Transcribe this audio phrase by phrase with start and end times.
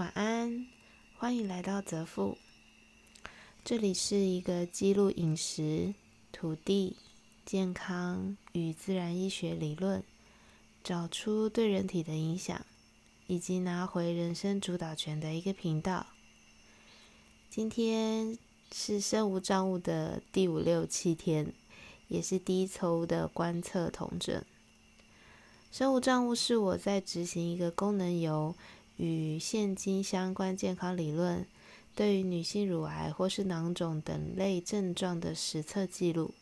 [0.00, 0.66] 晚安，
[1.18, 2.38] 欢迎来到泽富。
[3.62, 5.94] 这里是一个记录饮食、
[6.32, 6.96] 土地、
[7.44, 10.02] 健康与自然医学理论，
[10.82, 12.64] 找出对人体的影响，
[13.26, 16.06] 以及拿回人生主导权的一个频道。
[17.50, 18.38] 今天
[18.72, 21.52] 是身无障物的第五六七天，
[22.08, 24.42] 也是第一抽的观测统整。
[25.70, 28.54] 身无障物是我在执行一个功能油。
[29.00, 31.46] 与现今相关健康理论，
[31.94, 36.34] 对于女性乳癌或是囊肿等类症状的实测记录。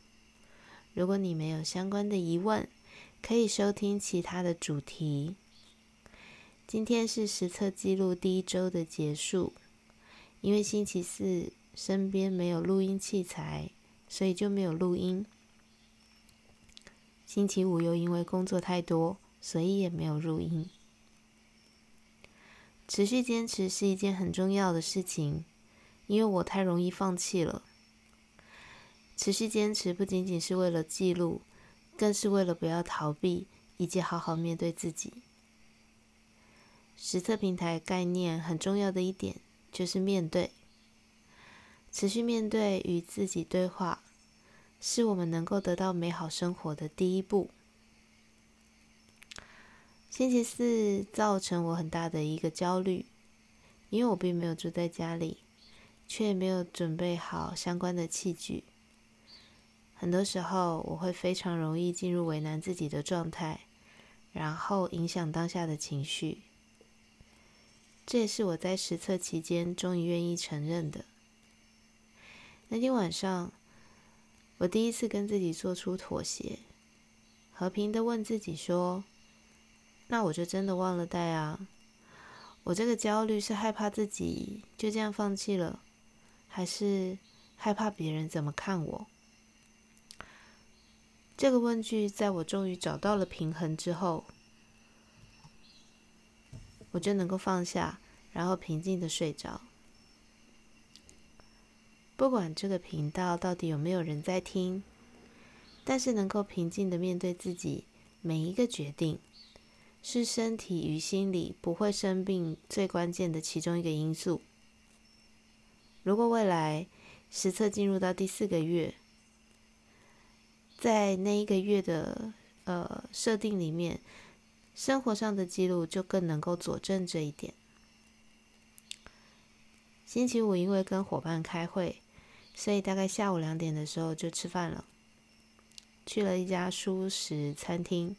[0.93, 2.69] 如果你没有相关的疑问，
[3.23, 5.37] 可以收听其他的主题。
[6.67, 9.53] 今天是实测记录第一周的结束，
[10.41, 13.71] 因为星期四身边没有录音器材，
[14.09, 15.25] 所以就没有录音。
[17.25, 20.69] 星期五又因为工作太多，所以也没有录音。
[22.89, 25.45] 持续坚持是一件很重要的事情，
[26.07, 27.63] 因为我太容易放弃了。
[29.15, 31.43] 持续坚持不仅仅是为了记录，
[31.99, 35.13] 更是为了不要逃避，以及好好面对自己。
[36.97, 39.37] 实测平台概念很重要的一点
[39.71, 40.51] 就是面对，
[41.93, 44.03] 持续面对与自己对话，
[44.81, 47.51] 是我们能够得到美好生活的第一步。
[50.11, 53.07] 星期四造成我很大的一个焦虑，
[53.91, 55.39] 因为我并没有住在家里，
[56.09, 58.65] 却没有准备好相关的器具。
[59.95, 63.61] 很多时候，我会非常容易进入为难自己的状态，
[64.33, 66.43] 然后影响当下的情绪。
[68.07, 71.05] 这也是我在实测期间终于愿意承认的。
[72.69, 73.53] 那天晚上，
[74.57, 76.59] 我第一次跟自己做出妥协，
[77.53, 79.05] 和平的问自己说。
[80.09, 81.61] 那我就真的忘了带啊！
[82.65, 85.81] 我这个焦虑是害怕自己就这样放弃了，
[86.49, 87.19] 还是
[87.57, 89.07] 害怕别人怎么看我？
[91.37, 94.25] 这个问句在我终于找到了平衡之后，
[96.91, 98.01] 我就能够放下，
[98.33, 99.61] 然后平静的睡着。
[102.17, 104.83] 不管这个频道到底有没有人在听，
[105.85, 107.85] 但是能够平静的面对自己
[108.21, 109.21] 每一个决定。
[110.11, 114.41] 是身体与心理不会生病最关键的其中一个因素。
[116.03, 116.87] 如果未来
[117.31, 118.95] 实测进入到第四个月，
[120.79, 122.33] 在那一个月的
[122.65, 124.01] 呃设定里面，
[124.75, 127.53] 生活上的记录就更能够佐证这一点。
[130.07, 132.01] 星期五因为跟伙伴开会，
[132.55, 134.87] 所以大概下午两点的时候就吃饭了，
[136.07, 138.17] 去了一家舒食餐厅。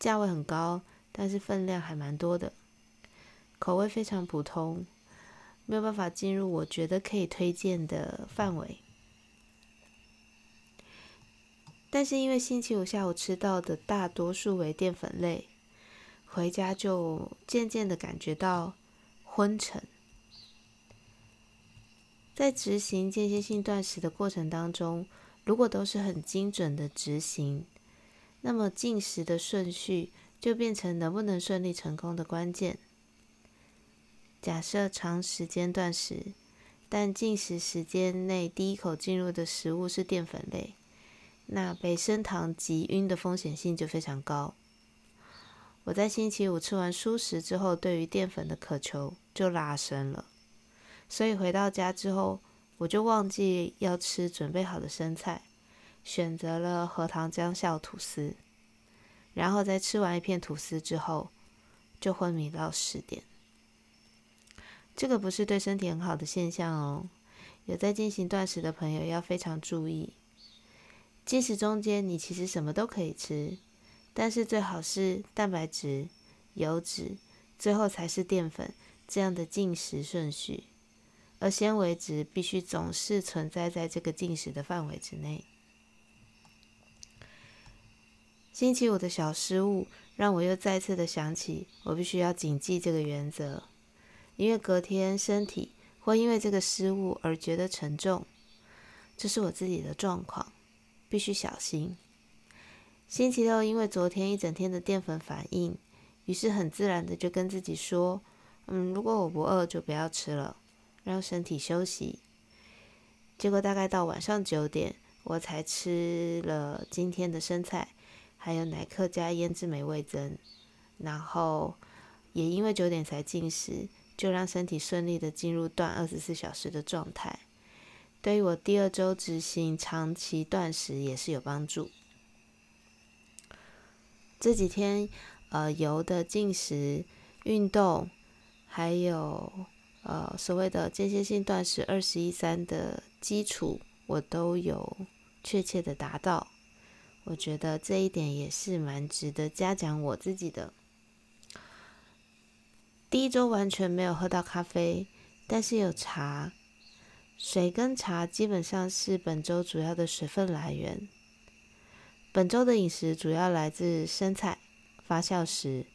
[0.00, 0.80] 价位很高，
[1.12, 2.54] 但是分量还蛮多的，
[3.58, 4.86] 口味非常普通，
[5.66, 8.78] 没有办法进入我觉得可以推荐的范围。
[11.90, 15.48] 但是因为星期五下午吃到的大多数为淀粉类，
[16.24, 18.72] 回家就渐渐的感觉到
[19.22, 19.82] 昏沉。
[22.34, 25.06] 在执行间歇性断食的过程当中，
[25.44, 27.66] 如果都是很精准的执行。
[28.42, 32.78] 那么进食的顺序就变成能不能顺利成功的关键。
[34.40, 36.32] 假设长时间断食，
[36.88, 40.74] 但进食时间内第一口进入的食物是淀粉类，
[41.46, 44.54] 那被升糖急晕的风险性就非常高。
[45.84, 50.26] 我在星期五吃完蔬食之后，对于淀粉的渴求就拉升了，
[51.08, 52.40] 所以回到家之后，
[52.78, 55.42] 我就忘记要吃准备好的生菜。
[56.02, 58.34] 选择了荷塘姜笑吐司，
[59.34, 61.30] 然后在吃完一片吐司之后，
[62.00, 63.22] 就昏迷到十点。
[64.96, 67.08] 这个不是对身体很好的现象哦。
[67.66, 70.14] 有在进行断食的朋友要非常注意。
[71.24, 73.58] 进食中间你其实什么都可以吃，
[74.12, 76.08] 但是最好是蛋白质、
[76.54, 77.16] 油脂，
[77.58, 78.74] 最后才是淀粉
[79.06, 80.64] 这样的进食顺序。
[81.38, 85.44] 而纤维质必须总是存在在这个进食的范围之内。
[88.60, 89.86] 星期五的小失误，
[90.16, 93.62] 让我又再次的想起，我必须要谨记这个原则，
[94.36, 98.26] 因为隔天身体会因为这个失误而觉得沉重，
[99.16, 100.52] 这是我自己的状况，
[101.08, 101.96] 必须小心。
[103.08, 105.74] 星期六因为昨天一整天的淀粉反应，
[106.26, 108.20] 于是很自然的就跟自己说，
[108.66, 110.58] 嗯，如果我不饿就不要吃了，
[111.02, 112.18] 让身体休息。
[113.38, 117.94] 结果大概到晚上九点，我才吃了今天的生菜。
[118.42, 120.38] 还有奶克加腌制美味增，
[120.96, 121.74] 然后
[122.32, 127.40] 也因为九点才进食，就让身体顺利的进入断二十四小时的状态。
[128.22, 131.90] 对于我第二周执行长期断食也是有帮助。
[134.38, 135.06] 这几天，
[135.50, 137.04] 呃，油的进食、
[137.44, 138.08] 运动，
[138.66, 139.52] 还有
[140.02, 144.96] 呃所谓的间歇性断食二十一三的基础，我都有
[145.44, 146.48] 确切的达到。
[147.24, 150.72] 我觉得这一点也是蛮值得嘉奖我自己的。
[153.08, 155.06] 第一周完全没有喝到咖啡，
[155.46, 156.52] 但是有茶。
[157.36, 161.08] 水跟茶基本上是本周主要的水分来源。
[162.32, 164.58] 本周的饮食主要来自生菜、
[165.02, 165.86] 发酵食、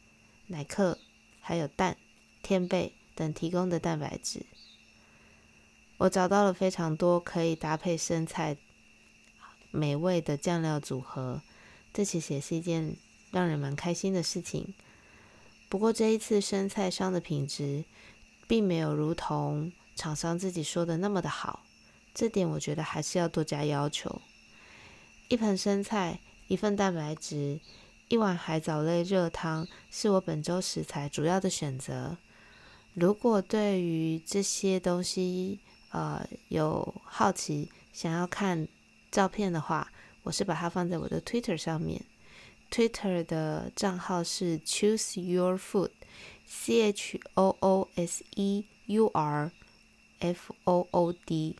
[0.48, 0.98] 奶克，
[1.40, 1.98] 还有蛋、
[2.42, 4.46] 天贝等提供的蛋白质。
[5.98, 8.58] 我找到了非常多可以搭配生菜
[9.76, 11.42] 美味的酱料组合，
[11.94, 12.96] 这其实也是一件
[13.32, 14.74] 让人蛮开心的事情。
[15.70, 17.84] 不过这一次生菜商的品质
[18.48, 19.72] 并没有如同。
[19.98, 21.62] 厂商自己说的那么的好，
[22.14, 24.22] 这点我觉得还是要多加要求。
[25.30, 26.20] 一盆生菜，
[26.50, 27.62] 一份蛋白质，
[28.10, 32.18] 一碗海藻类热汤，是我本周食材主要的选择。
[32.94, 35.62] 如果对于这些东西，
[35.92, 38.68] 呃，有好奇想要看
[39.16, 39.90] 照片的话，
[40.24, 42.04] 我是把它放在我的 Twitter 上面。
[42.70, 49.54] Twitter 的账号是 Choose Your Food，C H O O S E U R。
[50.20, 51.56] F O O D。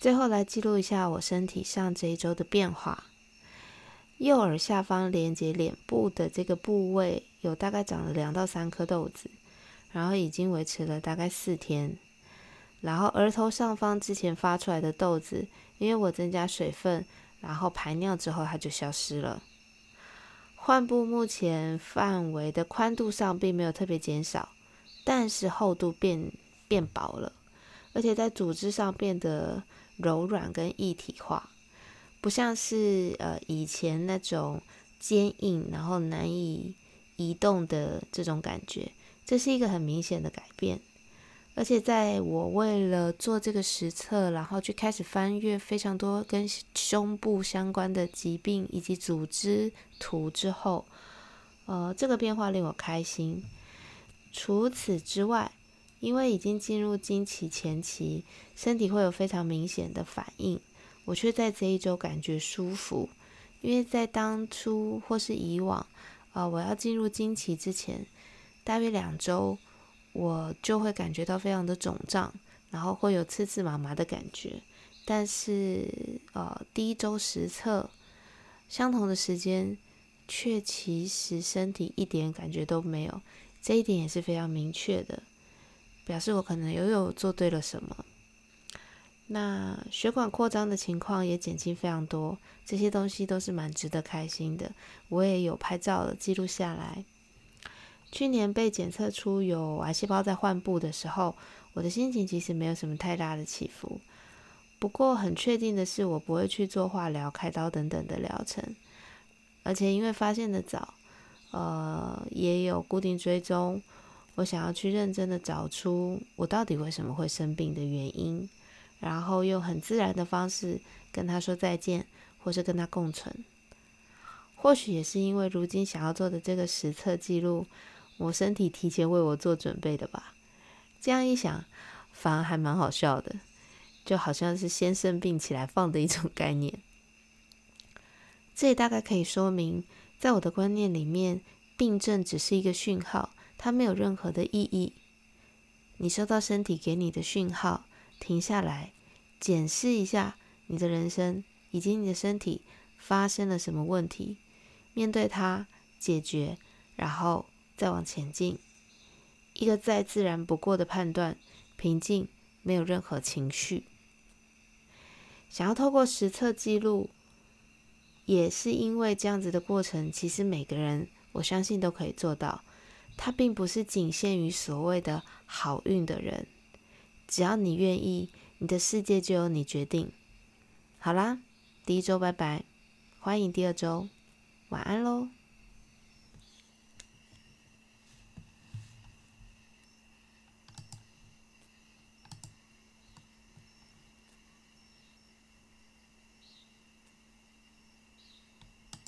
[0.00, 3.04] 最后来记录一下我身体上这一周的变化。
[4.16, 9.30] 右耳下方连接脸部的这个部位，有大概长了两到三颗豆子，
[9.92, 11.98] 然后已经维持了大概四天。
[12.80, 15.46] 然后额头上方之前发出来的豆子，
[15.78, 17.04] 因为我增加水分，
[17.40, 19.42] 然后排尿之后它就消失了。
[20.56, 24.48] 患部目前范围的宽度上并没有特别减少。
[25.02, 26.30] 但是厚度变
[26.68, 27.32] 变薄了，
[27.94, 29.62] 而且在组织上变得
[29.96, 31.48] 柔软跟一体化，
[32.20, 34.60] 不像是呃以前那种
[35.00, 36.74] 坚硬然后难以
[37.16, 38.92] 移动的这种感觉，
[39.24, 40.78] 这是一个很明显的改变。
[41.60, 50.86] 而且在我为了做这个实测，然后去开始翻阅非常多跟胸部相关的疾病以及组织图之后，
[51.66, 53.44] 呃，这个变化令我开心。
[54.32, 55.52] 除此之外，
[56.00, 58.24] 因为已经进入经期前期，
[58.56, 60.58] 身体会有非常明显的反应，
[61.04, 63.06] 我却在这一周感觉舒服。
[63.60, 65.86] 因为在当初或是以往，
[66.32, 68.06] 啊，我要进入经期之前，
[68.64, 69.58] 大约两周，
[70.12, 72.32] 我就会感觉到非常的肿胀，
[72.70, 74.62] 然后会有刺刺麻麻的感觉。
[75.04, 75.88] 但是，
[76.32, 77.90] 呃，第一周实测，
[78.68, 79.76] 相同的时间，
[80.28, 83.20] 却其实身体一点感觉都没有。
[83.62, 85.22] 这一点也是非常明确的，
[86.04, 88.04] 表示我可能又有做对了什么。
[89.26, 94.72] 那血管扩张的情况也减轻非常多，这些东西都是蛮值得开心的。
[95.08, 97.04] 我也有拍照了，记录下来。
[98.12, 101.34] 去年被检测出有癌细胞在患部的时候，
[101.72, 104.00] 我的心情其实没有什么太大的起伏。
[104.78, 108.64] 不过很确定的是，我不会去做化疗、开刀等等的疗程，
[109.62, 110.94] 而且因为发现的早。
[111.52, 113.82] 呃，也有固定追踪。
[114.36, 118.48] 我想要去认真的找出我到底为什么会生病的原因，
[119.00, 122.06] 然后用很自然的方式跟他说再见，
[122.38, 123.34] 或是跟他共存。
[124.54, 127.66] 或许也是因为如今想要做的这个实测记录，
[128.20, 130.34] 我身体提前为我做准备的吧。
[131.00, 131.64] 这样一想，
[132.12, 133.36] 反而还蛮好笑的，
[134.04, 136.80] 就好像是先生病起来放的一种概念。
[138.54, 139.84] 这也大概可以说明。
[140.18, 141.40] 在我的观念里面，
[141.78, 144.92] 病症只是一个讯号，它没有任何的意义。
[145.96, 147.86] 你收到身体给你的讯号，
[148.18, 148.92] 停下来，
[149.40, 150.36] 检视一下
[150.66, 152.60] 你的人生以及你的身体
[152.98, 154.36] 发生了什么问题，
[154.92, 155.66] 面对它，
[155.98, 156.58] 解决，
[156.96, 157.46] 然后
[157.80, 158.58] 再往前进。
[159.54, 161.38] 一个再自然不过的判断，
[161.78, 162.28] 平静，
[162.62, 163.84] 没有任何情绪。
[165.48, 167.08] 想要透过实测记录。
[168.26, 172.62] 也是因为这样子的过程，其实每个人我相信都可以做到。
[173.16, 176.46] 它并不是仅限于所谓的好运的人，
[177.26, 180.12] 只要你愿意，你的世界就由你决定。
[180.98, 181.40] 好啦，
[181.84, 182.62] 第一周拜拜，
[183.18, 184.08] 欢迎第二周，
[184.68, 185.39] 晚安喽。